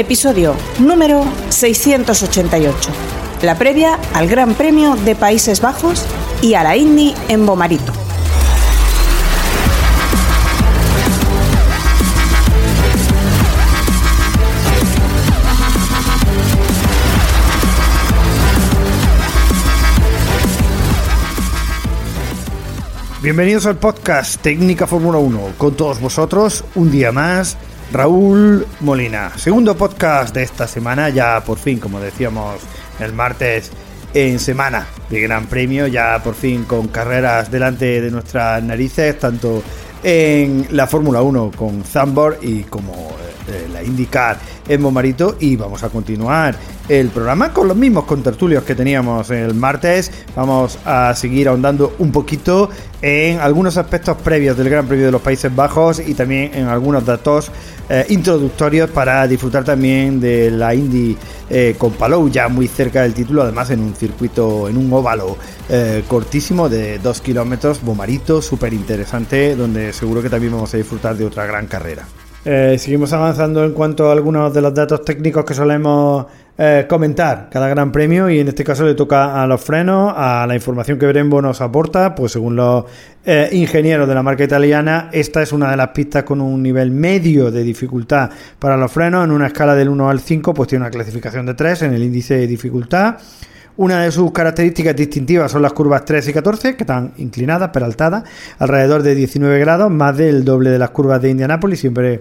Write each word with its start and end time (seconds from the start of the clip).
Episodio 0.00 0.56
número 0.78 1.26
688. 1.50 2.90
La 3.42 3.58
previa 3.58 3.98
al 4.14 4.28
Gran 4.28 4.54
Premio 4.54 4.96
de 4.96 5.14
Países 5.14 5.60
Bajos 5.60 6.06
y 6.40 6.54
a 6.54 6.62
la 6.62 6.74
Indy 6.74 7.14
en 7.28 7.44
Bomarito. 7.44 7.92
Bienvenidos 23.22 23.66
al 23.66 23.76
podcast 23.76 24.40
Técnica 24.40 24.86
Fórmula 24.86 25.18
1. 25.18 25.52
Con 25.58 25.74
todos 25.74 26.00
vosotros, 26.00 26.64
un 26.74 26.90
día 26.90 27.12
más, 27.12 27.58
Raúl 27.92 28.66
Molina. 28.80 29.32
Segundo 29.36 29.76
podcast 29.76 30.34
de 30.34 30.44
esta 30.44 30.68
semana, 30.68 31.08
ya 31.08 31.42
por 31.44 31.58
fin, 31.58 31.78
como 31.78 31.98
decíamos 31.98 32.60
el 33.00 33.12
martes, 33.12 33.72
en 34.14 34.38
semana 34.38 34.86
de 35.08 35.20
Gran 35.20 35.46
Premio, 35.46 35.86
ya 35.86 36.20
por 36.22 36.34
fin 36.34 36.64
con 36.64 36.88
carreras 36.88 37.50
delante 37.50 38.00
de 38.00 38.10
nuestras 38.10 38.62
narices, 38.62 39.18
tanto 39.18 39.62
en 40.02 40.66
la 40.70 40.86
Fórmula 40.86 41.22
1 41.22 41.52
con 41.56 41.84
Zambor 41.84 42.38
y 42.42 42.62
como 42.62 42.92
eh, 43.48 43.68
la 43.72 43.82
IndyCar 43.82 44.38
en 44.68 44.80
Momarito 44.80 45.36
y 45.40 45.56
vamos 45.56 45.82
a 45.82 45.88
continuar 45.88 46.56
el 46.88 47.08
programa 47.08 47.52
con 47.52 47.68
los 47.68 47.76
mismos 47.76 48.04
contertulios 48.04 48.64
que 48.64 48.74
teníamos 48.74 49.30
el 49.30 49.54
martes. 49.54 50.10
Vamos 50.34 50.78
a 50.84 51.14
seguir 51.14 51.48
ahondando 51.48 51.94
un 51.98 52.12
poquito 52.12 52.70
en 53.02 53.40
algunos 53.40 53.76
aspectos 53.76 54.16
previos 54.18 54.56
del 54.56 54.68
Gran 54.68 54.86
Premio 54.86 55.06
de 55.06 55.12
los 55.12 55.22
Países 55.22 55.54
Bajos 55.54 56.00
y 56.00 56.14
también 56.14 56.52
en 56.54 56.66
algunos 56.66 57.04
datos 57.04 57.50
eh, 57.92 58.06
introductorios 58.10 58.88
para 58.90 59.26
disfrutar 59.26 59.64
también 59.64 60.20
de 60.20 60.48
la 60.50 60.72
Indy 60.72 61.16
eh, 61.48 61.74
con 61.76 61.90
Palou, 61.92 62.30
ya 62.30 62.46
muy 62.48 62.68
cerca 62.68 63.02
del 63.02 63.14
título, 63.14 63.42
además 63.42 63.70
en 63.70 63.80
un 63.80 63.96
circuito, 63.96 64.68
en 64.68 64.76
un 64.76 64.92
óvalo 64.92 65.36
eh, 65.68 66.04
cortísimo 66.06 66.68
de 66.68 67.00
2 67.00 67.20
kilómetros, 67.20 67.82
Bomarito, 67.82 68.40
súper 68.42 68.72
interesante, 68.74 69.56
donde 69.56 69.92
seguro 69.92 70.22
que 70.22 70.30
también 70.30 70.52
vamos 70.52 70.72
a 70.72 70.76
disfrutar 70.76 71.16
de 71.16 71.24
otra 71.24 71.46
gran 71.46 71.66
carrera. 71.66 72.06
Seguimos 72.42 73.12
avanzando 73.12 73.64
en 73.64 73.72
cuanto 73.72 74.08
a 74.08 74.12
algunos 74.12 74.54
de 74.54 74.62
los 74.62 74.72
datos 74.72 75.04
técnicos 75.04 75.44
que 75.44 75.52
solemos 75.52 76.24
eh, 76.62 76.84
comentar 76.86 77.48
cada 77.50 77.68
gran 77.68 77.90
premio 77.90 78.28
y 78.28 78.38
en 78.38 78.48
este 78.48 78.64
caso 78.64 78.84
le 78.84 78.94
toca 78.94 79.42
a 79.42 79.46
los 79.46 79.62
frenos, 79.62 80.12
a 80.14 80.44
la 80.46 80.54
información 80.54 80.98
que 80.98 81.06
Brembo 81.06 81.40
nos 81.40 81.62
aporta, 81.62 82.14
pues 82.14 82.32
según 82.32 82.54
los 82.54 82.84
eh, 83.24 83.48
ingenieros 83.52 84.06
de 84.06 84.14
la 84.14 84.22
marca 84.22 84.44
italiana, 84.44 85.08
esta 85.10 85.40
es 85.40 85.54
una 85.54 85.70
de 85.70 85.78
las 85.78 85.88
pistas 85.88 86.22
con 86.24 86.42
un 86.42 86.62
nivel 86.62 86.90
medio 86.90 87.50
de 87.50 87.62
dificultad 87.62 88.28
para 88.58 88.76
los 88.76 88.92
frenos, 88.92 89.24
en 89.24 89.30
una 89.30 89.46
escala 89.46 89.74
del 89.74 89.88
1 89.88 90.10
al 90.10 90.20
5 90.20 90.52
pues 90.52 90.68
tiene 90.68 90.82
una 90.82 90.90
clasificación 90.90 91.46
de 91.46 91.54
3 91.54 91.80
en 91.80 91.94
el 91.94 92.02
índice 92.02 92.34
de 92.34 92.46
dificultad. 92.46 93.16
Una 93.78 94.02
de 94.02 94.12
sus 94.12 94.30
características 94.30 94.94
distintivas 94.94 95.50
son 95.50 95.62
las 95.62 95.72
curvas 95.72 96.04
3 96.04 96.28
y 96.28 96.32
14, 96.34 96.76
que 96.76 96.82
están 96.82 97.14
inclinadas, 97.16 97.70
peraltadas, 97.70 98.24
alrededor 98.58 99.02
de 99.02 99.14
19 99.14 99.58
grados, 99.60 99.90
más 99.90 100.14
del 100.14 100.44
doble 100.44 100.68
de 100.68 100.78
las 100.78 100.90
curvas 100.90 101.22
de 101.22 101.30
Indianápolis, 101.30 101.80
siempre 101.80 102.20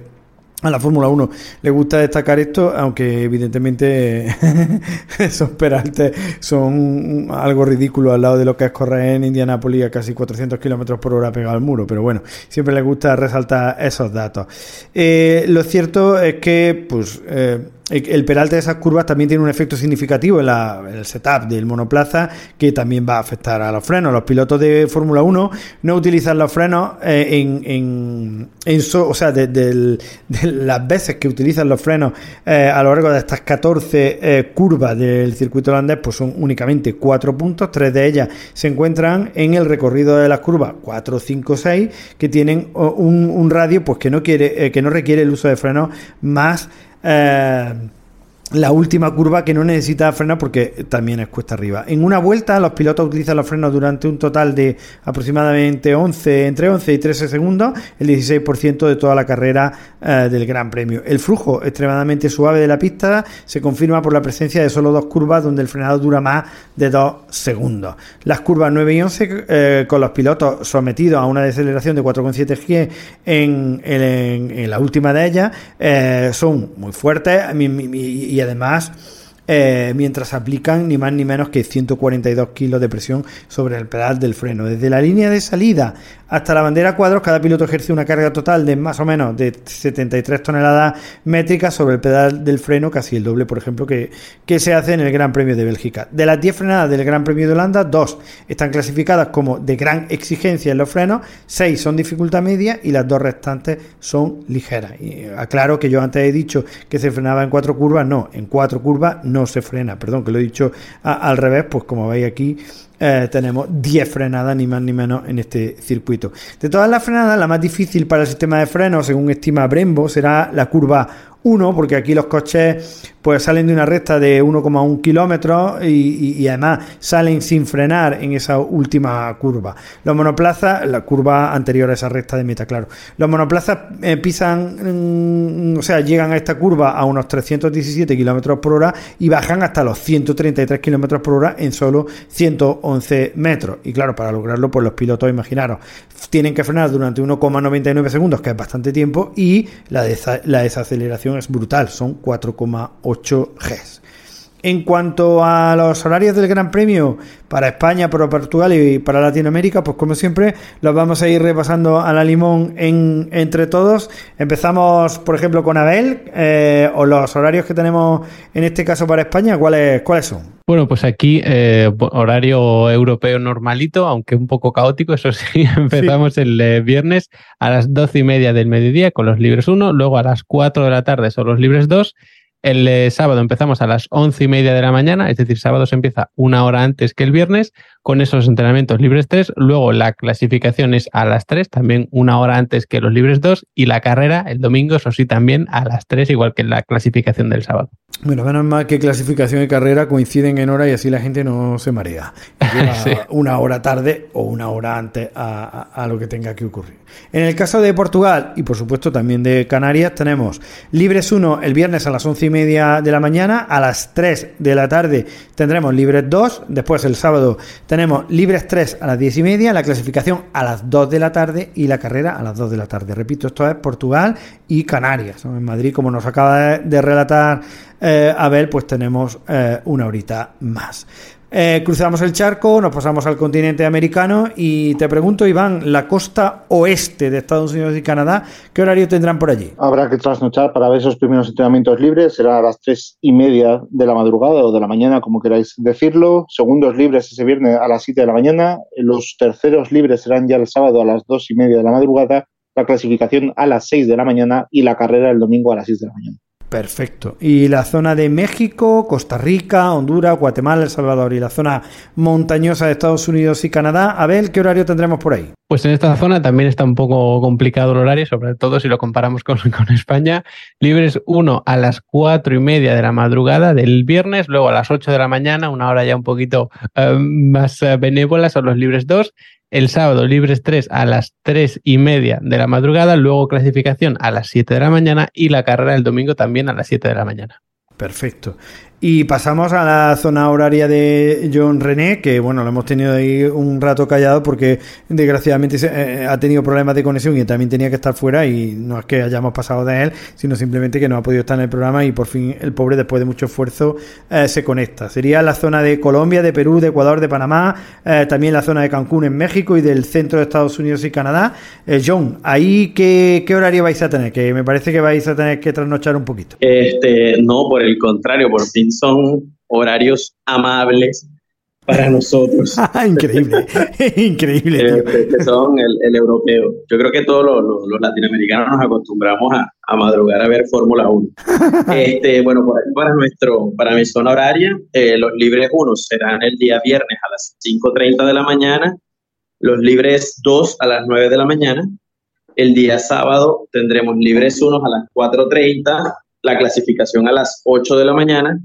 a 0.61 0.69
la 0.69 0.79
Fórmula 0.79 1.07
1 1.07 1.29
le 1.61 1.69
gusta 1.69 1.99
destacar 1.99 2.39
esto, 2.39 2.73
aunque 2.75 3.23
evidentemente 3.23 4.35
esos 5.19 5.51
peraltes 5.51 6.11
son 6.39 7.27
algo 7.31 7.63
ridículo 7.65 8.11
al 8.11 8.21
lado 8.21 8.37
de 8.37 8.45
lo 8.45 8.57
que 8.57 8.65
es 8.65 8.71
correr 8.71 9.15
en 9.15 9.23
Indianápolis 9.23 9.85
a 9.85 9.89
casi 9.89 10.13
400 10.13 10.59
kilómetros 10.59 10.99
por 10.99 11.13
hora 11.13 11.31
pegado 11.31 11.55
al 11.55 11.61
muro, 11.61 11.87
pero 11.87 12.01
bueno, 12.01 12.21
siempre 12.49 12.73
le 12.73 12.81
gusta 12.81 13.15
resaltar 13.15 13.77
esos 13.79 14.11
datos. 14.11 14.47
Eh, 14.93 15.45
lo 15.47 15.63
cierto 15.63 16.19
es 16.19 16.35
que, 16.35 16.85
pues, 16.87 17.21
eh, 17.27 17.59
el 17.89 18.25
peralte 18.25 18.55
de 18.55 18.59
esas 18.59 18.75
curvas 18.75 19.05
también 19.05 19.27
tiene 19.27 19.43
un 19.43 19.49
efecto 19.49 19.75
significativo 19.75 20.39
en, 20.39 20.47
el 20.95 21.05
setup 21.05 21.47
del 21.47 21.65
monoplaza 21.65 22.29
que 22.57 22.71
también 22.71 23.05
va 23.07 23.17
a 23.17 23.19
afectar 23.19 23.61
a 23.61 23.71
los 23.71 23.83
frenos. 23.83 24.13
Los 24.13 24.23
pilotos 24.23 24.59
de 24.59 24.87
Fórmula 24.87 25.23
1 25.23 25.51
no 25.83 25.95
utilizan 25.95 26.37
los 26.37 26.51
frenos 26.51 26.93
eh, 27.03 27.27
en, 27.31 28.49
en, 28.65 28.81
o 28.95 29.13
sea, 29.13 29.31
de, 29.31 29.97
las 30.43 30.87
veces 30.87 31.15
que 31.15 31.27
utilizan 31.27 31.67
los 31.67 31.81
frenos 31.81 32.13
eh, 32.45 32.71
a 32.73 32.83
lo 32.83 32.93
largo 32.93 33.09
de 33.09 33.19
estas 33.19 33.41
14 33.41 34.19
eh, 34.21 34.51
curvas 34.53 34.97
del 34.97 35.33
circuito 35.33 35.71
holandés, 35.71 35.97
pues 35.97 36.15
son 36.15 36.33
únicamente 36.37 36.95
4 36.95 37.37
puntos, 37.37 37.71
tres 37.71 37.93
de 37.93 38.05
ellas 38.05 38.29
se 38.53 38.67
encuentran 38.67 39.31
en 39.33 39.55
el 39.55 39.65
recorrido 39.65 40.17
de 40.17 40.29
las 40.29 40.39
curvas 40.39 40.73
4, 40.81 41.19
5, 41.19 41.57
6, 41.57 41.89
que 42.17 42.29
tienen 42.29 42.69
un 42.73 43.49
radio 43.49 43.83
pues 43.83 43.97
que 43.97 44.09
no 44.09 44.21
quiere, 44.21 44.71
que 44.71 44.81
no 44.81 44.89
requiere 44.89 45.23
el 45.23 45.31
uso 45.31 45.47
de 45.47 45.55
frenos 45.55 45.89
más 46.21 46.69
eh, 47.03 47.73
la 48.51 48.71
última 48.71 49.13
curva 49.13 49.45
que 49.45 49.53
no 49.53 49.63
necesita 49.63 50.11
frenar 50.11 50.39
porque 50.39 50.85
también 50.89 51.19
es 51.19 51.27
cuesta 51.27 51.53
arriba. 51.53 51.85
En 51.87 52.03
una 52.03 52.17
vuelta 52.17 52.59
los 52.59 52.71
pilotos 52.71 53.05
utilizan 53.05 53.37
los 53.37 53.47
frenos 53.47 53.71
durante 53.71 54.07
un 54.07 54.17
total 54.17 54.55
de 54.55 54.75
aproximadamente 55.03 55.93
11, 55.93 56.47
entre 56.47 56.69
11 56.69 56.93
y 56.93 56.97
13 56.97 57.27
segundos, 57.27 57.73
el 57.99 58.07
16% 58.07 58.87
de 58.87 58.95
toda 58.95 59.13
la 59.13 59.25
carrera 59.25 59.71
eh, 60.01 60.29
del 60.31 60.47
Gran 60.47 60.71
Premio. 60.71 61.03
El 61.05 61.19
flujo 61.19 61.63
extremadamente 61.63 62.29
suave 62.29 62.59
de 62.59 62.67
la 62.67 62.79
pista 62.79 63.23
se 63.45 63.61
confirma 63.61 64.01
por 64.01 64.13
la 64.13 64.21
presencia 64.21 64.63
de 64.63 64.69
solo 64.69 64.91
dos 64.91 65.05
curvas 65.05 65.43
donde 65.43 65.61
el 65.61 65.67
frenado 65.67 65.99
dura 65.99 66.19
más 66.19 66.45
de 66.75 66.89
2 66.89 67.15
segundos. 67.29 67.95
Las 68.23 68.41
curvas 68.41 68.71
9 68.71 68.93
y 68.93 69.01
11 69.01 69.45
eh, 69.47 69.85
con 69.87 70.01
los 70.01 70.09
pilotos 70.11 70.67
sometidos 70.67 71.21
a 71.21 71.25
una 71.25 71.41
deceleración 71.43 71.95
de 71.95 72.01
4,7 72.01 72.57
G 72.57 72.89
en, 73.25 73.81
en, 73.83 74.69
la 74.69 74.79
última 74.79 75.13
de 75.13 75.25
ellas 75.25 75.51
eh, 75.79 76.29
son 76.33 76.71
muy 76.77 76.91
fuertes 76.91 77.43
además 78.41 78.91
eh, 79.51 79.93
mientras 79.95 80.35
aplican 80.35 80.87
ni 80.87 80.99
más 80.99 81.11
ni 81.11 81.25
menos 81.25 81.49
que 81.49 81.63
142 81.63 82.49
kilos 82.49 82.79
de 82.79 82.87
presión 82.87 83.25
sobre 83.47 83.77
el 83.77 83.87
pedal 83.87 84.19
del 84.19 84.35
freno. 84.35 84.65
Desde 84.65 84.91
la 84.91 85.01
línea 85.01 85.31
de 85.31 85.41
salida 85.41 85.95
hasta 86.27 86.53
la 86.53 86.61
bandera 86.61 86.95
cuadros, 86.95 87.23
cada 87.23 87.41
piloto 87.41 87.63
ejerce 87.63 87.91
una 87.91 88.05
carga 88.05 88.31
total 88.31 88.63
de 88.63 88.75
más 88.75 88.99
o 88.99 89.05
menos 89.05 89.35
de 89.35 89.51
73 89.65 90.43
toneladas 90.43 90.93
métricas 91.25 91.73
sobre 91.73 91.95
el 91.95 91.99
pedal 91.99 92.43
del 92.43 92.59
freno, 92.59 92.91
casi 92.91 93.15
el 93.15 93.23
doble, 93.23 93.47
por 93.47 93.57
ejemplo, 93.57 93.87
que, 93.87 94.11
que 94.45 94.59
se 94.59 94.75
hace 94.75 94.93
en 94.93 94.99
el 94.99 95.11
Gran 95.11 95.33
Premio 95.33 95.55
de 95.55 95.65
Bélgica. 95.65 96.07
De 96.11 96.27
las 96.27 96.39
10 96.39 96.55
frenadas 96.55 96.91
del 96.91 97.03
Gran 97.03 97.23
Premio 97.23 97.47
de 97.47 97.53
Holanda, 97.53 97.83
dos 97.83 98.19
están 98.47 98.69
clasificadas 98.69 99.29
como 99.29 99.57
de 99.57 99.75
gran 99.75 100.05
exigencia 100.09 100.71
en 100.71 100.77
los 100.77 100.89
frenos, 100.89 101.25
6 101.47 101.81
son 101.81 101.95
dificultad 101.95 102.43
media 102.43 102.79
y 102.83 102.91
las 102.91 103.07
dos 103.07 103.19
restantes 103.19 103.79
son 103.99 104.45
ligeras. 104.47 105.01
Y 105.01 105.23
aclaro 105.35 105.79
que 105.79 105.89
yo 105.89 105.99
antes 105.99 106.23
he 106.23 106.31
dicho 106.31 106.63
que 106.87 106.99
se 106.99 107.09
frenaba 107.09 107.41
en 107.41 107.49
cuatro 107.49 107.75
curvas, 107.75 108.05
no, 108.05 108.29
en 108.33 108.45
cuatro 108.45 108.79
curvas 108.83 109.17
no 109.23 109.38
se 109.45 109.61
frena, 109.61 109.97
perdón, 109.97 110.23
que 110.23 110.31
lo 110.31 110.39
he 110.39 110.43
dicho 110.43 110.71
al 111.03 111.37
revés, 111.37 111.65
pues 111.69 111.83
como 111.83 112.07
veis 112.07 112.25
aquí 112.25 112.57
eh, 112.99 113.29
tenemos 113.31 113.67
10 113.69 114.09
frenadas, 114.09 114.55
ni 114.55 114.67
más 114.67 114.81
ni 114.81 114.91
menos, 114.91 115.23
en 115.27 115.39
este 115.39 115.77
circuito. 115.79 116.33
De 116.59 116.69
todas 116.69 116.89
las 116.89 117.01
frenadas, 117.01 117.39
la 117.39 117.47
más 117.47 117.61
difícil 117.61 118.05
para 118.07 118.23
el 118.23 118.27
sistema 118.27 118.59
de 118.59 118.65
frenos, 118.65 119.05
según 119.05 119.29
estima 119.29 119.65
Brembo, 119.67 120.09
será 120.09 120.51
la 120.53 120.65
curva 120.65 121.07
1, 121.49 121.75
porque 121.75 121.95
aquí 121.95 122.13
los 122.13 122.25
coches 122.25 123.09
pues 123.21 123.43
salen 123.43 123.67
de 123.67 123.73
una 123.73 123.85
recta 123.85 124.19
de 124.19 124.41
1,1 124.41 125.01
kilómetros 125.01 125.83
y, 125.83 126.47
además 126.47 126.79
salen 126.99 127.41
sin 127.41 127.65
frenar 127.65 128.17
en 128.21 128.33
esa 128.33 128.59
última 128.59 129.35
curva. 129.37 129.75
Los 130.03 130.15
monoplazas, 130.15 130.87
la 130.87 131.01
curva 131.01 131.53
anterior 131.53 131.89
a 131.89 131.93
esa 131.93 132.07
recta 132.07 132.37
de 132.37 132.43
meta, 132.43 132.65
claro. 132.65 132.87
Los 133.17 133.29
monoplazas 133.29 133.77
eh, 134.01 134.17
pisan, 134.17 135.73
mm, 135.73 135.77
o 135.77 135.81
sea, 135.81 135.99
llegan 135.99 136.31
a 136.31 136.37
esta 136.37 136.55
curva 136.55 136.91
a 136.91 137.03
unos 137.05 137.27
317 137.27 138.15
kilómetros 138.15 138.59
por 138.59 138.73
hora 138.73 138.93
y 139.19 139.27
bajan 139.27 139.63
hasta 139.63 139.83
los 139.83 139.99
133 139.99 140.79
kilómetros 140.79 141.21
por 141.21 141.33
hora 141.33 141.55
en 141.57 141.71
solo 141.71 142.05
111 142.29 143.33
metros. 143.35 143.77
Y 143.83 143.93
claro, 143.93 144.15
para 144.15 144.31
lograrlo, 144.31 144.71
pues 144.71 144.83
los 144.83 144.93
pilotos, 144.93 145.29
imaginaros, 145.29 145.79
tienen 146.29 146.53
que 146.53 146.63
frenar 146.63 146.91
durante 146.91 147.21
1,99 147.21 148.09
segundos, 148.09 148.41
que 148.41 148.51
es 148.51 148.57
bastante 148.57 148.91
tiempo, 148.91 149.33
y 149.35 149.67
la, 149.89 150.05
la 150.45 150.61
desaceleración 150.63 151.37
es 151.39 151.49
brutal, 151.49 151.89
son 151.89 152.21
4,8 152.21 153.49
Gs. 153.55 154.01
En 154.61 154.83
cuanto 154.83 155.43
a 155.43 155.75
los 155.77 156.05
horarios 156.05 156.35
del 156.35 156.47
Gran 156.47 156.69
Premio 156.69 157.17
para 157.47 157.69
España, 157.69 158.09
para 158.09 158.29
Portugal 158.29 158.73
y 158.73 158.99
para 158.99 159.21
Latinoamérica, 159.21 159.83
pues 159.83 159.95
como 159.95 160.15
siempre 160.15 160.53
los 160.81 160.93
vamos 160.93 161.21
a 161.21 161.29
ir 161.29 161.41
repasando 161.41 162.01
a 162.01 162.11
la 162.11 162.23
limón 162.23 162.73
en, 162.77 163.29
entre 163.31 163.67
todos. 163.67 164.09
Empezamos, 164.37 165.17
por 165.19 165.35
ejemplo, 165.35 165.63
con 165.63 165.77
Abel, 165.77 166.23
eh, 166.35 166.89
o 166.93 167.05
los 167.05 167.35
horarios 167.35 167.65
que 167.65 167.73
tenemos 167.73 168.27
en 168.53 168.65
este 168.65 168.83
caso 168.83 169.07
para 169.07 169.21
España, 169.21 169.57
¿cuáles, 169.57 170.01
cuáles 170.01 170.25
son? 170.25 170.59
Bueno, 170.67 170.87
pues 170.87 171.03
aquí 171.03 171.41
eh, 171.43 171.91
horario 171.97 172.91
europeo 172.91 173.39
normalito, 173.39 174.07
aunque 174.07 174.35
un 174.35 174.45
poco 174.45 174.71
caótico, 174.71 175.13
eso 175.13 175.31
sí, 175.31 175.67
empezamos 175.75 176.37
el 176.37 176.59
eh, 176.61 176.81
viernes 176.81 177.29
a 177.59 177.69
las 177.69 177.93
doce 177.93 178.19
y 178.19 178.23
media 178.23 178.53
del 178.53 178.67
mediodía 178.67 179.11
con 179.11 179.25
los 179.25 179.39
libres 179.39 179.67
1, 179.67 179.93
luego 179.93 180.17
a 180.17 180.23
las 180.23 180.43
4 180.43 180.83
de 180.83 180.89
la 180.91 181.03
tarde 181.03 181.31
son 181.31 181.47
los 181.47 181.59
libres 181.59 181.87
2 181.87 182.13
el 182.61 182.87
eh, 182.87 183.09
sábado 183.11 183.39
empezamos 183.39 183.81
a 183.81 183.87
las 183.87 184.07
once 184.09 184.43
y 184.43 184.47
media 184.47 184.73
de 184.73 184.81
la 184.81 184.91
mañana, 184.91 185.29
es 185.29 185.37
decir, 185.37 185.59
sábado 185.59 185.85
se 185.85 185.95
empieza 185.95 186.31
una 186.35 186.65
hora 186.65 186.83
antes 186.83 187.13
que 187.13 187.23
el 187.23 187.31
viernes, 187.31 187.73
con 188.01 188.21
esos 188.21 188.47
entrenamientos 188.47 188.99
libres 188.99 189.27
3. 189.27 189.53
Luego 189.55 189.91
la 189.91 190.13
clasificación 190.13 190.93
es 190.93 191.09
a 191.13 191.25
las 191.25 191.45
3, 191.45 191.69
también 191.69 192.07
una 192.11 192.39
hora 192.39 192.57
antes 192.57 192.85
que 192.85 193.01
los 193.01 193.13
libres 193.13 193.41
2. 193.41 193.65
Y 193.75 193.85
la 193.85 194.01
carrera 194.01 194.45
el 194.47 194.59
domingo, 194.59 194.95
eso 194.95 195.11
sí, 195.11 195.25
también 195.25 195.67
a 195.69 195.85
las 195.85 196.05
3, 196.07 196.29
igual 196.29 196.53
que 196.53 196.63
la 196.63 196.81
clasificación 196.81 197.49
del 197.49 197.63
sábado. 197.63 197.89
Bueno, 198.21 198.43
menos 198.43 198.65
mal 198.65 198.85
que 198.85 198.99
clasificación 198.99 199.63
y 199.63 199.67
carrera 199.69 200.09
coinciden 200.09 200.57
en 200.57 200.69
hora 200.69 200.89
y 200.89 200.91
así 200.91 201.09
la 201.09 201.21
gente 201.21 201.41
no 201.45 201.79
se 201.79 201.93
marea. 201.93 202.33
Una 203.29 203.59
hora 203.59 203.81
tarde 203.81 204.27
o 204.33 204.43
una 204.43 204.69
hora 204.69 204.97
antes 204.97 205.29
a, 205.33 206.05
lo 206.07 206.19
que 206.19 206.27
tenga 206.27 206.53
que 206.53 206.65
ocurrir. 206.65 206.97
En 207.31 207.43
el 207.43 207.55
caso 207.55 207.81
de 207.81 207.93
Portugal 207.93 208.53
y 208.57 208.63
por 208.63 208.75
supuesto 208.75 209.11
también 209.11 209.41
de 209.41 209.67
Canarias 209.67 210.13
tenemos 210.15 210.61
libres 210.91 211.31
1 211.31 211.61
el 211.63 211.73
viernes 211.73 212.07
a 212.07 212.11
las 212.11 212.25
11 212.25 212.45
y 212.45 212.49
media 212.49 213.01
de 213.01 213.11
la 213.11 213.19
mañana, 213.19 213.59
a 213.59 213.79
las 213.79 214.13
3 214.13 214.49
de 214.59 214.75
la 214.75 214.87
tarde 214.87 215.25
tendremos 215.55 215.93
libres 215.93 216.25
2, 216.29 216.63
después 216.67 217.05
el 217.05 217.15
sábado 217.15 217.57
tenemos 217.87 218.29
libres 218.29 218.67
3 218.67 218.97
a 219.01 219.07
las 219.07 219.17
10 219.17 219.37
y 219.37 219.43
media, 219.43 219.73
la 219.73 219.83
clasificación 219.83 220.45
a 220.53 220.63
las 220.63 220.89
2 220.89 221.09
de 221.09 221.19
la 221.19 221.31
tarde 221.31 221.71
y 221.73 221.87
la 221.87 221.97
carrera 221.97 222.37
a 222.37 222.43
las 222.43 222.57
2 222.57 222.71
de 222.71 222.77
la 222.77 222.85
tarde. 222.85 223.15
Repito, 223.15 223.47
esto 223.47 223.67
es 223.67 223.75
Portugal 223.75 224.35
y 224.67 224.83
Canarias. 224.83 225.45
En 225.45 225.63
Madrid, 225.63 225.93
como 225.93 226.11
nos 226.11 226.25
acaba 226.25 226.77
de 226.77 227.01
relatar 227.01 227.61
eh, 228.01 228.33
Abel, 228.37 228.69
pues 228.69 228.87
tenemos 228.87 229.39
eh, 229.47 229.79
una 229.85 230.05
horita 230.05 230.53
más. 230.61 231.05
Eh, 231.51 231.81
cruzamos 231.83 232.21
el 232.21 232.31
charco, 232.31 232.79
nos 232.79 232.93
pasamos 232.93 233.25
al 233.25 233.35
continente 233.35 233.83
americano 233.83 234.49
y 234.55 234.93
te 234.95 235.09
pregunto, 235.09 235.47
Iván, 235.47 235.91
la 235.91 236.07
costa 236.07 236.65
oeste 236.67 237.31
de 237.31 237.39
Estados 237.39 237.73
Unidos 237.73 237.97
y 237.97 238.03
Canadá, 238.03 238.43
¿qué 238.71 238.83
horario 238.83 239.07
tendrán 239.07 239.39
por 239.39 239.49
allí? 239.49 239.71
Habrá 239.79 240.07
que 240.11 240.17
trasnochar 240.17 240.71
para 240.73 240.89
ver 240.89 240.99
esos 240.99 241.15
primeros 241.15 241.49
entrenamientos 241.49 241.99
libres, 241.99 242.35
será 242.35 242.59
a 242.59 242.61
las 242.61 242.79
tres 242.79 243.17
y 243.19 243.31
media 243.31 243.81
de 243.89 244.05
la 244.05 244.13
madrugada 244.13 244.63
o 244.63 244.71
de 244.71 244.79
la 244.79 244.85
mañana, 244.85 245.21
como 245.21 245.41
queráis 245.41 245.73
decirlo. 245.77 246.45
Segundos 246.49 246.95
libres 246.95 247.31
ese 247.31 247.43
viernes 247.43 247.79
a 247.79 247.87
las 247.87 248.03
7 248.03 248.21
de 248.21 248.27
la 248.27 248.33
mañana, 248.33 248.77
los 248.97 249.35
terceros 249.39 249.91
libres 249.91 250.21
serán 250.21 250.47
ya 250.47 250.57
el 250.57 250.67
sábado 250.67 251.01
a 251.01 251.05
las 251.05 251.23
dos 251.25 251.49
y 251.49 251.55
media 251.55 251.77
de 251.77 251.83
la 251.83 251.91
madrugada, 251.91 252.47
la 252.75 252.85
clasificación 252.85 253.53
a 253.55 253.65
las 253.65 253.87
6 253.87 254.07
de 254.07 254.17
la 254.17 254.23
mañana 254.23 254.67
y 254.69 254.83
la 254.83 254.95
carrera 254.95 255.31
el 255.31 255.39
domingo 255.39 255.73
a 255.73 255.77
las 255.77 255.87
6 255.87 255.99
de 255.99 256.07
la 256.07 256.13
mañana. 256.13 256.37
Perfecto. 256.69 257.35
Y 257.39 257.67
la 257.67 257.83
zona 257.83 258.13
de 258.13 258.29
México, 258.29 259.07
Costa 259.07 259.39
Rica, 259.39 259.91
Honduras, 259.91 260.37
Guatemala, 260.37 260.83
El 260.83 260.91
Salvador 260.91 261.33
y 261.33 261.39
la 261.39 261.49
zona 261.49 261.81
montañosa 262.15 262.85
de 262.85 262.91
Estados 262.91 263.27
Unidos 263.27 263.65
y 263.65 263.71
Canadá. 263.71 264.11
Abel, 264.11 264.51
¿qué 264.51 264.59
horario 264.59 264.85
tendremos 264.85 265.17
por 265.19 265.33
ahí? 265.33 265.51
Pues 265.67 265.83
en 265.85 265.91
esta 265.91 266.15
zona 266.15 266.41
también 266.41 266.69
está 266.69 266.83
un 266.83 266.93
poco 266.93 267.41
complicado 267.41 267.93
el 267.93 267.97
horario, 267.97 268.25
sobre 268.27 268.53
todo 268.53 268.79
si 268.79 268.87
lo 268.87 268.99
comparamos 268.99 269.43
con, 269.43 269.57
España. 269.93 270.43
Libres 270.79 271.19
1 271.25 271.63
a 271.65 271.77
las 271.77 272.01
4 272.01 272.55
y 272.55 272.59
media 272.59 272.95
de 272.95 273.01
la 273.01 273.11
madrugada 273.11 273.73
del 273.73 274.03
viernes, 274.03 274.47
luego 274.47 274.69
a 274.69 274.71
las 274.71 274.91
8 274.91 275.11
de 275.11 275.17
la 275.17 275.27
mañana, 275.27 275.69
una 275.69 275.89
hora 275.89 276.05
ya 276.05 276.15
un 276.15 276.23
poquito 276.23 276.69
eh, 276.93 277.17
más 277.19 277.81
eh, 277.81 277.97
benévola, 277.97 278.49
son 278.49 278.65
los 278.65 278.77
libres 278.77 279.07
2 279.07 279.33
el 279.71 279.89
sábado 279.89 280.25
libres 280.25 280.63
3 280.63 280.87
a 280.91 281.05
las 281.05 281.33
3 281.43 281.81
y 281.83 281.97
media 281.97 282.39
de 282.41 282.57
la 282.57 282.67
madrugada, 282.67 283.15
luego 283.15 283.47
clasificación 283.47 284.17
a 284.19 284.31
las 284.31 284.47
7 284.47 284.73
de 284.73 284.79
la 284.79 284.89
mañana 284.89 285.29
y 285.33 285.49
la 285.49 285.63
carrera 285.63 285.95
el 285.95 286.03
domingo 286.03 286.35
también 286.35 286.69
a 286.69 286.73
las 286.73 286.87
7 286.87 287.07
de 287.07 287.15
la 287.15 287.25
mañana. 287.25 287.61
Perfecto. 287.97 288.57
Y 289.01 289.23
pasamos 289.23 289.71
a 289.71 289.85
la 289.85 290.17
zona 290.17 290.49
horaria 290.51 290.85
de 290.89 291.49
John 291.53 291.79
René, 291.79 292.19
que 292.19 292.41
bueno, 292.41 292.63
lo 292.63 292.69
hemos 292.69 292.83
tenido 292.83 293.13
ahí 293.13 293.43
un 293.43 293.79
rato 293.79 294.05
callado 294.05 294.43
porque 294.43 294.79
desgraciadamente 295.07 295.77
eh, 295.81 296.27
ha 296.27 296.37
tenido 296.37 296.61
problemas 296.63 296.95
de 296.95 297.03
conexión 297.03 297.37
y 297.37 297.45
también 297.45 297.69
tenía 297.69 297.87
que 297.87 297.95
estar 297.95 298.13
fuera 298.13 298.45
y 298.45 298.73
no 298.73 298.99
es 298.99 299.05
que 299.05 299.21
hayamos 299.21 299.53
pasado 299.53 299.85
de 299.85 300.03
él, 300.03 300.11
sino 300.35 300.57
simplemente 300.57 300.99
que 300.99 301.07
no 301.07 301.15
ha 301.15 301.23
podido 301.23 301.39
estar 301.39 301.57
en 301.57 301.63
el 301.63 301.69
programa 301.69 302.03
y 302.03 302.11
por 302.11 302.27
fin 302.27 302.57
el 302.59 302.73
pobre 302.73 302.97
después 302.97 303.21
de 303.21 303.25
mucho 303.25 303.45
esfuerzo 303.45 303.95
eh, 304.29 304.49
se 304.49 304.65
conecta. 304.65 305.07
Sería 305.07 305.41
la 305.43 305.55
zona 305.55 305.81
de 305.81 305.97
Colombia, 306.01 306.41
de 306.41 306.51
Perú, 306.51 306.81
de 306.81 306.87
Ecuador, 306.87 307.21
de 307.21 307.29
Panamá, 307.29 307.75
eh, 308.03 308.25
también 308.27 308.51
la 308.51 308.61
zona 308.61 308.81
de 308.81 308.89
Cancún 308.89 309.23
en 309.23 309.37
México 309.37 309.77
y 309.77 309.81
del 309.81 310.03
centro 310.03 310.39
de 310.39 310.43
Estados 310.43 310.77
Unidos 310.77 311.05
y 311.05 311.11
Canadá. 311.11 311.53
John, 312.05 312.39
¿ahí 312.43 312.91
qué, 312.93 313.45
qué 313.47 313.55
horario 313.55 313.83
vais 313.83 314.01
a 314.01 314.09
tener? 314.09 314.33
Que 314.33 314.53
me 314.53 314.65
parece 314.65 314.91
que 314.91 314.99
vais 314.99 315.25
a 315.25 315.37
tener 315.37 315.61
que 315.61 315.71
trasnochar 315.71 316.17
un 316.17 316.25
poquito. 316.25 316.57
Este, 316.59 317.41
no, 317.41 317.63
por 317.69 317.81
el 317.81 317.97
contrario, 317.97 318.49
por 318.49 318.67
fin 318.67 318.88
son 318.91 319.57
horarios 319.67 320.35
amables 320.45 321.27
para 321.89 322.09
nosotros. 322.09 322.75
increíble, 323.07 323.65
increíble. 324.15 324.99
Eh, 324.99 325.27
que 325.29 325.43
son 325.43 325.75
el, 325.79 326.15
europeo. 326.15 326.73
Yo 326.89 326.97
creo 326.97 327.11
que 327.11 327.23
todos 327.23 327.43
los, 327.43 328.01
latinoamericanos 328.01 328.69
nos 328.71 328.85
acostumbramos 328.85 329.51
a, 329.53 329.95
madrugar 329.95 330.41
a 330.41 330.47
ver 330.47 330.65
Fórmula 330.69 331.09
1. 331.09 331.29
Este, 331.93 332.41
bueno, 332.41 332.65
para, 332.93 333.13
nuestro, 333.13 333.71
para 333.75 333.95
mi 333.95 334.05
zona 334.05 334.31
horaria, 334.31 334.77
eh, 334.93 335.17
los 335.17 335.31
libres 335.33 335.69
1 335.71 335.95
serán 335.95 336.41
el 336.43 336.55
día 336.57 336.79
viernes 336.83 337.17
a 337.27 337.31
las 337.31 337.57
5.30 337.65 338.25
de 338.25 338.33
la 338.33 338.43
mañana, 338.43 338.95
los 339.59 339.79
libres 339.79 340.39
2 340.43 340.77
a 340.79 340.87
las 340.87 341.07
9 341.07 341.29
de 341.29 341.37
la 341.37 341.45
mañana, 341.45 341.89
el 342.55 342.73
día 342.73 342.99
sábado 342.99 343.67
tendremos 343.71 344.15
libres 344.17 344.61
1 344.61 344.85
a 344.85 344.89
las 344.89 345.03
4.30, 345.13 346.13
la 346.41 346.57
clasificación 346.57 347.27
a 347.27 347.31
las 347.31 347.61
8 347.65 347.97
de 347.97 348.05
la 348.05 348.13
mañana 348.13 348.59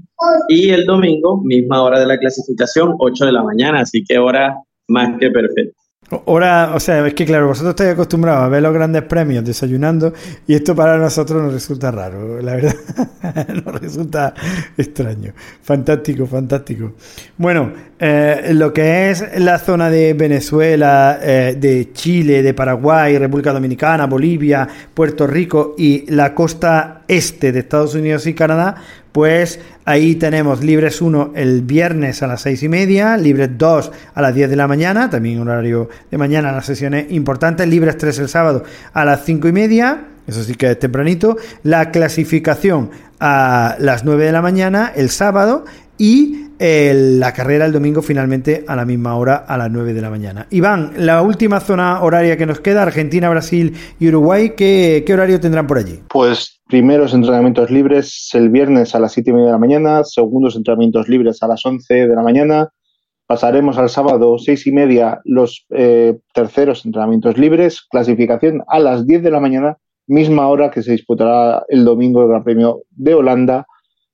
y 0.47 0.69
el 0.69 0.85
domingo, 0.85 1.41
misma 1.43 1.81
hora 1.81 1.99
de 1.99 2.05
la 2.05 2.17
clasificación, 2.17 2.95
8 2.97 3.25
de 3.25 3.31
la 3.31 3.43
mañana, 3.43 3.81
así 3.81 4.03
que 4.03 4.17
hora 4.17 4.55
más 4.87 5.17
que 5.19 5.29
perfecta. 5.29 5.85
Ahora, 6.27 6.73
o 6.75 6.79
sea, 6.79 7.05
es 7.07 7.15
que 7.15 7.25
claro, 7.25 7.47
vosotros 7.47 7.71
estáis 7.71 7.93
acostumbrados 7.93 8.43
a 8.43 8.47
ver 8.47 8.61
los 8.61 8.73
grandes 8.73 9.01
premios 9.03 9.43
desayunando 9.43 10.13
y 10.45 10.53
esto 10.53 10.75
para 10.75 10.97
nosotros 10.97 11.41
nos 11.41 11.51
resulta 11.51 11.89
raro, 11.89 12.39
la 12.43 12.55
verdad, 12.55 12.75
nos 13.65 13.81
resulta 13.81 14.33
extraño. 14.77 15.33
Fantástico, 15.63 16.27
fantástico. 16.27 16.93
Bueno, 17.37 17.73
eh, 17.97 18.51
lo 18.53 18.71
que 18.71 19.09
es 19.09 19.39
la 19.39 19.57
zona 19.57 19.89
de 19.89 20.13
Venezuela, 20.13 21.17
eh, 21.23 21.55
de 21.57 21.91
Chile, 21.91 22.43
de 22.43 22.53
Paraguay, 22.53 23.17
República 23.17 23.51
Dominicana, 23.51 24.05
Bolivia, 24.05 24.67
Puerto 24.93 25.25
Rico 25.25 25.73
y 25.75 26.05
la 26.11 26.35
costa 26.35 27.03
este 27.07 27.51
de 27.51 27.59
Estados 27.59 27.95
Unidos 27.95 28.27
y 28.27 28.33
Canadá, 28.33 28.75
pues 29.11 29.59
ahí 29.85 30.15
tenemos 30.15 30.63
libres 30.63 31.01
1 31.01 31.33
el 31.35 31.61
viernes 31.61 32.21
a 32.23 32.27
las 32.27 32.41
6 32.41 32.63
y 32.63 32.69
media, 32.69 33.17
libres 33.17 33.49
2 33.57 33.91
a 34.13 34.21
las 34.21 34.35
10 34.35 34.49
de 34.49 34.55
la 34.55 34.67
mañana, 34.67 35.09
también 35.09 35.39
horario 35.39 35.89
de 36.11 36.17
mañana 36.17 36.51
las 36.51 36.65
sesiones 36.65 37.11
importantes, 37.11 37.67
libres 37.67 37.97
3 37.97 38.19
el 38.19 38.29
sábado 38.29 38.63
a 38.93 39.05
las 39.05 39.23
5 39.23 39.47
y 39.47 39.51
media, 39.51 40.05
eso 40.27 40.43
sí 40.43 40.55
que 40.55 40.71
es 40.71 40.79
tempranito, 40.79 41.37
la 41.63 41.91
clasificación 41.91 42.91
a 43.19 43.75
las 43.79 44.03
9 44.03 44.25
de 44.25 44.31
la 44.31 44.41
mañana 44.41 44.91
el 44.95 45.09
sábado 45.09 45.65
y 45.97 46.45
la 46.59 47.33
carrera 47.33 47.65
el 47.65 47.73
domingo 47.73 48.01
finalmente 48.01 48.63
a 48.67 48.75
la 48.75 48.85
misma 48.85 49.15
hora, 49.15 49.45
a 49.47 49.57
las 49.57 49.69
9 49.69 49.93
de 49.93 50.01
la 50.01 50.09
mañana. 50.09 50.47
Iván, 50.49 50.93
la 50.97 51.21
última 51.21 51.59
zona 51.59 52.01
horaria 52.01 52.37
que 52.37 52.45
nos 52.45 52.59
queda, 52.59 52.83
Argentina, 52.83 53.29
Brasil 53.29 53.75
y 53.99 54.07
Uruguay, 54.07 54.53
¿qué, 54.55 55.05
horario 55.11 55.39
tendrán 55.39 55.67
por 55.67 55.77
allí? 55.77 56.01
Pues 56.07 56.54
primeros 56.67 57.13
entrenamientos 57.13 57.69
libres 57.69 58.29
el 58.33 58.49
viernes 58.49 58.95
a 58.95 58.99
las 58.99 59.13
7 59.13 59.29
y 59.29 59.33
media 59.33 59.47
de 59.47 59.51
la 59.53 59.57
mañana, 59.59 60.03
segundos 60.03 60.55
entrenamientos 60.55 61.07
libres 61.07 61.41
a 61.43 61.47
las 61.47 61.65
11 61.65 62.07
de 62.07 62.15
la 62.15 62.23
mañana, 62.23 62.69
pasaremos 63.27 63.77
al 63.77 63.89
sábado 63.89 64.37
6 64.37 64.67
y 64.67 64.71
media 64.71 65.19
los 65.23 65.65
eh, 65.69 66.17
terceros 66.33 66.85
entrenamientos 66.85 67.37
libres, 67.37 67.81
clasificación 67.89 68.63
a 68.67 68.79
las 68.79 69.05
10 69.05 69.23
de 69.23 69.31
la 69.31 69.39
mañana, 69.39 69.77
misma 70.07 70.47
hora 70.47 70.71
que 70.71 70.83
se 70.83 70.91
disputará 70.91 71.63
el 71.67 71.85
domingo 71.85 72.21
el 72.21 72.29
Gran 72.29 72.43
Premio 72.43 72.81
de 72.91 73.13
Holanda 73.13 73.65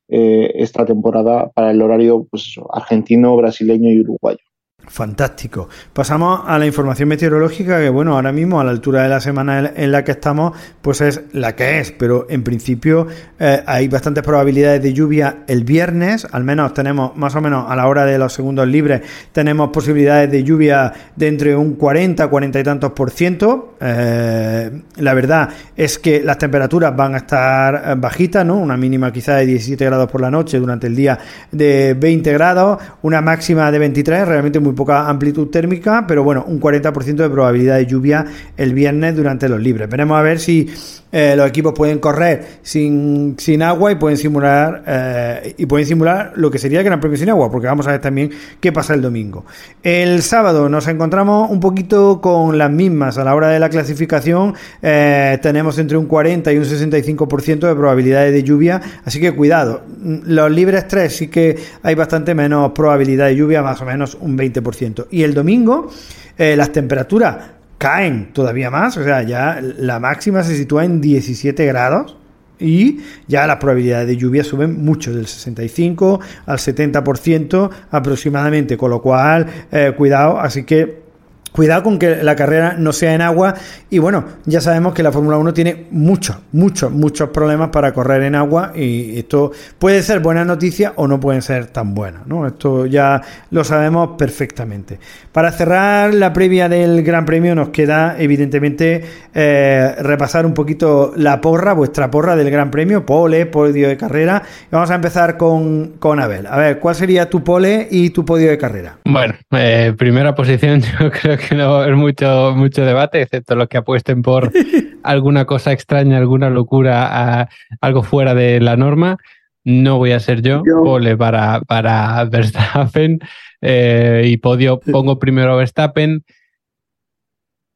eh, 0.08 0.52
esta 0.56 0.86
temporada 0.86 1.50
para 1.50 1.72
el 1.72 1.82
horario 1.82 2.28
pues 2.30 2.56
argentino, 2.74 3.36
brasileño 3.36 3.90
y 3.90 4.02
uruguayo. 4.02 4.51
Fantástico. 4.88 5.70
Pasamos 5.94 6.42
a 6.46 6.58
la 6.60 6.66
información 6.66 7.08
meteorológica 7.08 7.80
que, 7.80 7.88
bueno, 7.88 8.16
ahora 8.16 8.34
mismo 8.34 8.60
a 8.60 8.64
la 8.64 8.72
altura 8.72 9.04
de 9.04 9.10
la 9.10 9.22
semana 9.22 9.72
en 9.74 9.92
la 9.92 10.04
que 10.04 10.12
estamos, 10.12 10.58
pues 10.82 11.00
es 11.00 11.22
la 11.32 11.56
que 11.56 11.80
es, 11.80 11.92
pero 11.92 12.26
en 12.30 12.44
principio 12.44 13.08
eh, 13.40 13.64
hay 13.66 13.88
bastantes 13.88 14.22
probabilidades 14.24 14.82
de 14.82 14.92
lluvia 14.92 15.44
el 15.48 15.64
viernes, 15.64 16.28
al 16.30 16.44
menos 16.44 16.74
tenemos 16.74 17.16
más 17.16 17.36
o 17.36 17.42
menos 17.42 17.66
a 17.70 17.76
la 17.76 17.88
hora 17.88 18.06
de 18.06 18.18
los 18.18 18.34
segundos 18.34 18.68
libres, 18.68 19.02
tenemos 19.32 19.70
posibilidades 19.70 20.30
de 20.30 20.44
lluvia 20.44 20.92
de 21.16 21.28
entre 21.28 21.56
un 21.56 21.76
40, 21.76 22.28
40 22.28 22.60
y 22.60 22.64
tantos 22.64 22.92
por 22.92 23.12
ciento. 23.12 23.76
Eh, 23.80 24.82
la 24.98 25.14
verdad 25.14 25.50
es 25.76 26.00
que 26.00 26.22
las 26.22 26.38
temperaturas 26.38 26.94
van 26.96 27.14
a 27.14 27.18
estar 27.18 27.76
eh, 27.76 27.96
bajitas, 27.98 28.46
¿no? 28.46 28.58
Una 28.58 28.76
mínima 28.76 29.12
quizá 29.14 29.36
de 29.36 29.46
17 29.46 29.86
grados 29.86 30.12
por 30.12 30.20
la 30.20 30.30
noche, 30.30 30.60
durante 30.60 30.88
el 30.88 30.96
día 30.96 31.18
de 31.52 31.96
20 31.98 32.34
grados, 32.34 32.80
una 33.04 33.22
máxima 33.22 33.72
de 33.72 33.80
23, 33.80 34.28
realmente 34.28 34.60
muy 34.60 34.71
poca 34.74 35.10
amplitud 35.10 35.48
térmica, 35.48 36.06
pero 36.08 36.24
bueno, 36.24 36.44
un 36.48 36.60
40% 36.60 37.16
de 37.16 37.30
probabilidad 37.30 37.78
de 37.78 37.86
lluvia 37.86 38.26
el 38.58 38.74
viernes 38.74 39.16
durante 39.16 39.50
los 39.50 39.60
libres. 39.62 39.90
Veremos 39.90 40.18
a 40.18 40.22
ver 40.22 40.40
si 40.40 40.70
eh, 41.12 41.36
los 41.36 41.48
equipos 41.48 41.74
pueden 41.74 42.00
correr 42.00 42.60
sin, 42.62 43.36
sin 43.38 43.62
agua 43.62 43.92
y 43.92 43.96
pueden 43.96 44.18
simular 44.18 44.84
eh, 44.88 45.56
y 45.58 45.66
pueden 45.66 45.86
simular 45.86 46.34
lo 46.36 46.50
que 46.50 46.58
sería 46.58 46.80
el 46.80 46.86
Gran 46.86 47.00
Premio 47.00 47.18
sin 47.18 47.30
agua, 47.30 47.52
porque 47.52 47.68
vamos 47.68 47.88
a 47.88 47.92
ver 47.92 48.02
también 48.02 48.32
qué 48.60 48.72
pasa 48.72 48.94
el 48.94 49.02
domingo. 49.02 49.46
El 49.84 50.22
sábado 50.22 50.70
nos 50.70 50.88
encontramos 50.88 51.50
un 51.50 51.60
poquito 51.60 52.22
con 52.22 52.58
las 52.58 52.72
mismas 52.72 53.18
a 53.18 53.24
la 53.24 53.36
hora 53.36 53.50
de 53.50 53.60
la 53.60 53.70
clasificación. 53.70 54.54
Eh, 54.82 55.38
tenemos 55.42 55.78
entre 55.80 55.98
un 55.98 56.06
40 56.06 56.52
y 56.54 56.58
un 56.58 56.66
65% 56.66 57.68
de 57.68 57.76
probabilidades 57.76 58.34
de 58.34 58.44
lluvia, 58.44 58.82
así 59.04 59.20
que 59.20 59.34
cuidado. 59.34 59.84
Los 60.02 60.52
libres 60.52 60.88
3 60.88 61.14
sí 61.14 61.28
que 61.28 61.58
hay 61.84 61.96
bastante 61.96 62.34
menos 62.34 62.72
probabilidad 62.72 63.28
de 63.28 63.36
lluvia, 63.36 63.62
más 63.62 63.82
o 63.82 63.86
menos 63.86 64.18
un 64.20 64.38
20%. 64.38 65.08
Y 65.12 65.24
el 65.24 65.34
domingo 65.34 65.90
las 66.38 66.72
temperaturas 66.72 67.38
caen 67.82 68.32
todavía 68.32 68.70
más, 68.70 68.96
o 68.98 69.04
sea, 69.04 69.24
ya 69.24 69.60
la 69.60 70.00
máxima 70.00 70.44
se 70.44 70.56
sitúa 70.56 70.86
en 70.86 71.02
17 71.02 71.66
grados 71.66 72.16
y 72.60 73.00
ya 73.28 73.48
las 73.48 73.56
probabilidades 73.56 74.06
de 74.06 74.18
lluvia 74.18 74.44
suben 74.44 74.86
mucho, 74.86 75.12
del 75.12 75.26
65 75.26 76.20
al 76.46 76.60
70% 76.60 77.72
aproximadamente, 77.90 78.78
con 78.78 78.92
lo 78.92 79.02
cual, 79.02 79.48
eh, 79.72 79.94
cuidado, 79.98 80.40
así 80.40 80.64
que 80.64 81.01
Cuidado 81.52 81.84
con 81.84 82.00
que 82.00 82.24
la 82.24 82.36
carrera 82.36 82.76
no 82.78 82.94
sea 82.94 83.14
en 83.14 83.22
agua 83.22 83.56
y 83.90 84.00
bueno, 84.00 84.24
ya 84.46 84.62
sabemos 84.62 84.94
que 84.94 85.04
la 85.04 85.12
Fórmula 85.12 85.38
1 85.38 85.54
tiene 85.54 85.88
muchos, 85.92 86.38
muchos, 86.54 86.92
muchos 86.92 87.30
problemas 87.30 87.70
para 87.70 87.94
correr 87.94 88.24
en 88.24 88.36
agua 88.36 88.72
y 88.74 89.20
esto 89.20 89.52
puede 89.78 90.02
ser 90.02 90.22
buena 90.22 90.46
noticia 90.46 90.94
o 90.96 91.10
no 91.10 91.20
puede 91.20 91.42
ser 91.42 91.68
tan 91.68 91.94
buena, 91.94 92.22
¿no? 92.26 92.48
Esto 92.48 92.86
ya 92.86 93.22
lo 93.50 93.66
sabemos 93.66 94.12
perfectamente. 94.18 94.98
Para 95.34 95.52
cerrar 95.52 96.14
la 96.14 96.32
previa 96.32 96.70
del 96.70 97.04
Gran 97.04 97.26
Premio 97.26 97.54
nos 97.54 97.70
queda 97.70 98.16
evidentemente 98.18 99.04
eh, 99.34 99.96
repasar 100.00 100.46
un 100.46 100.54
poquito 100.54 101.12
la 101.18 101.42
porra, 101.42 101.74
vuestra 101.74 102.10
porra 102.10 102.38
del 102.38 102.50
Gran 102.50 102.72
Premio, 102.72 103.06
pole, 103.06 103.46
podio 103.46 103.90
de 103.90 103.98
carrera. 103.98 104.42
Vamos 104.72 104.90
a 104.90 104.96
empezar 104.96 105.36
con, 105.36 105.94
con 106.00 106.22
Abel. 106.22 106.48
A 106.48 106.56
ver, 106.58 106.80
¿cuál 106.80 106.96
sería 106.96 107.30
tu 107.30 107.44
pole 107.44 107.90
y 107.92 108.12
tu 108.12 108.24
podio 108.24 108.50
de 108.50 108.58
carrera? 108.58 108.98
Bueno, 109.06 109.34
eh, 109.52 109.94
primera 109.98 110.34
posición 110.34 110.82
yo 111.00 111.12
creo 111.12 111.38
que 111.38 111.41
no 111.56 111.72
va 111.72 111.80
a 111.80 111.84
haber 111.84 111.96
mucho, 111.96 112.54
mucho 112.56 112.86
debate, 112.86 113.22
excepto 113.22 113.56
los 113.56 113.68
que 113.68 113.78
apuesten 113.78 114.22
por 114.22 114.52
alguna 115.04 115.46
cosa 115.46 115.72
extraña, 115.72 116.18
alguna 116.18 116.50
locura, 116.50 117.50
algo 117.82 118.04
fuera 118.04 118.34
de 118.34 118.60
la 118.60 118.78
norma. 118.78 119.18
No 119.64 119.98
voy 119.98 120.12
a 120.12 120.20
ser 120.20 120.42
yo, 120.42 120.64
pole 120.64 121.16
para, 121.18 121.62
para 121.62 122.24
Verstappen 122.32 123.20
eh, 123.62 124.24
y 124.26 124.38
podio 124.38 124.80
pongo 124.80 125.20
primero 125.20 125.54
a 125.54 125.56
Verstappen. 125.56 126.24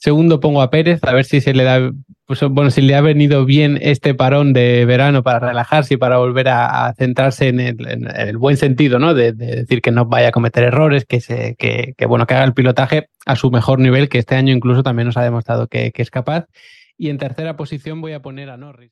Segundo 0.05 0.39
pongo 0.39 0.61
a 0.61 0.69
Pérez, 0.69 0.99
a 1.03 1.13
ver 1.13 1.25
si 1.25 1.41
se 1.41 1.55
le 1.55 1.63
da, 1.63 1.91
pues, 2.27 2.39
bueno, 2.51 2.69
si 2.69 2.83
le 2.83 2.93
ha 2.93 3.01
venido 3.01 3.43
bien 3.43 3.79
este 3.81 4.13
parón 4.13 4.53
de 4.53 4.85
verano 4.85 5.23
para 5.23 5.39
relajarse 5.39 5.95
y 5.95 5.97
para 5.97 6.19
volver 6.19 6.47
a, 6.47 6.93
centrarse 6.95 7.47
en 7.47 7.59
el, 7.59 8.37
buen 8.37 8.55
sentido, 8.55 8.99
¿no? 8.99 9.15
De, 9.15 9.33
decir 9.33 9.81
que 9.81 9.89
no 9.89 10.05
vaya 10.05 10.27
a 10.27 10.31
cometer 10.31 10.63
errores, 10.63 11.05
que, 11.05 11.21
se, 11.21 11.55
que, 11.55 11.95
bueno, 12.05 12.27
que 12.27 12.35
haga 12.35 12.43
el 12.43 12.53
pilotaje 12.53 13.09
a 13.25 13.35
su 13.35 13.49
mejor 13.49 13.79
nivel, 13.79 14.07
que 14.07 14.19
este 14.19 14.35
año 14.35 14.53
incluso 14.53 14.83
también 14.83 15.07
nos 15.07 15.17
ha 15.17 15.23
demostrado 15.23 15.65
que 15.65 15.91
es 15.95 16.11
capaz. 16.11 16.45
Y 16.99 17.09
en 17.09 17.17
tercera 17.17 17.57
posición 17.57 17.99
voy 17.99 18.13
a 18.13 18.21
poner 18.21 18.51
a 18.51 18.57
Norris. 18.57 18.91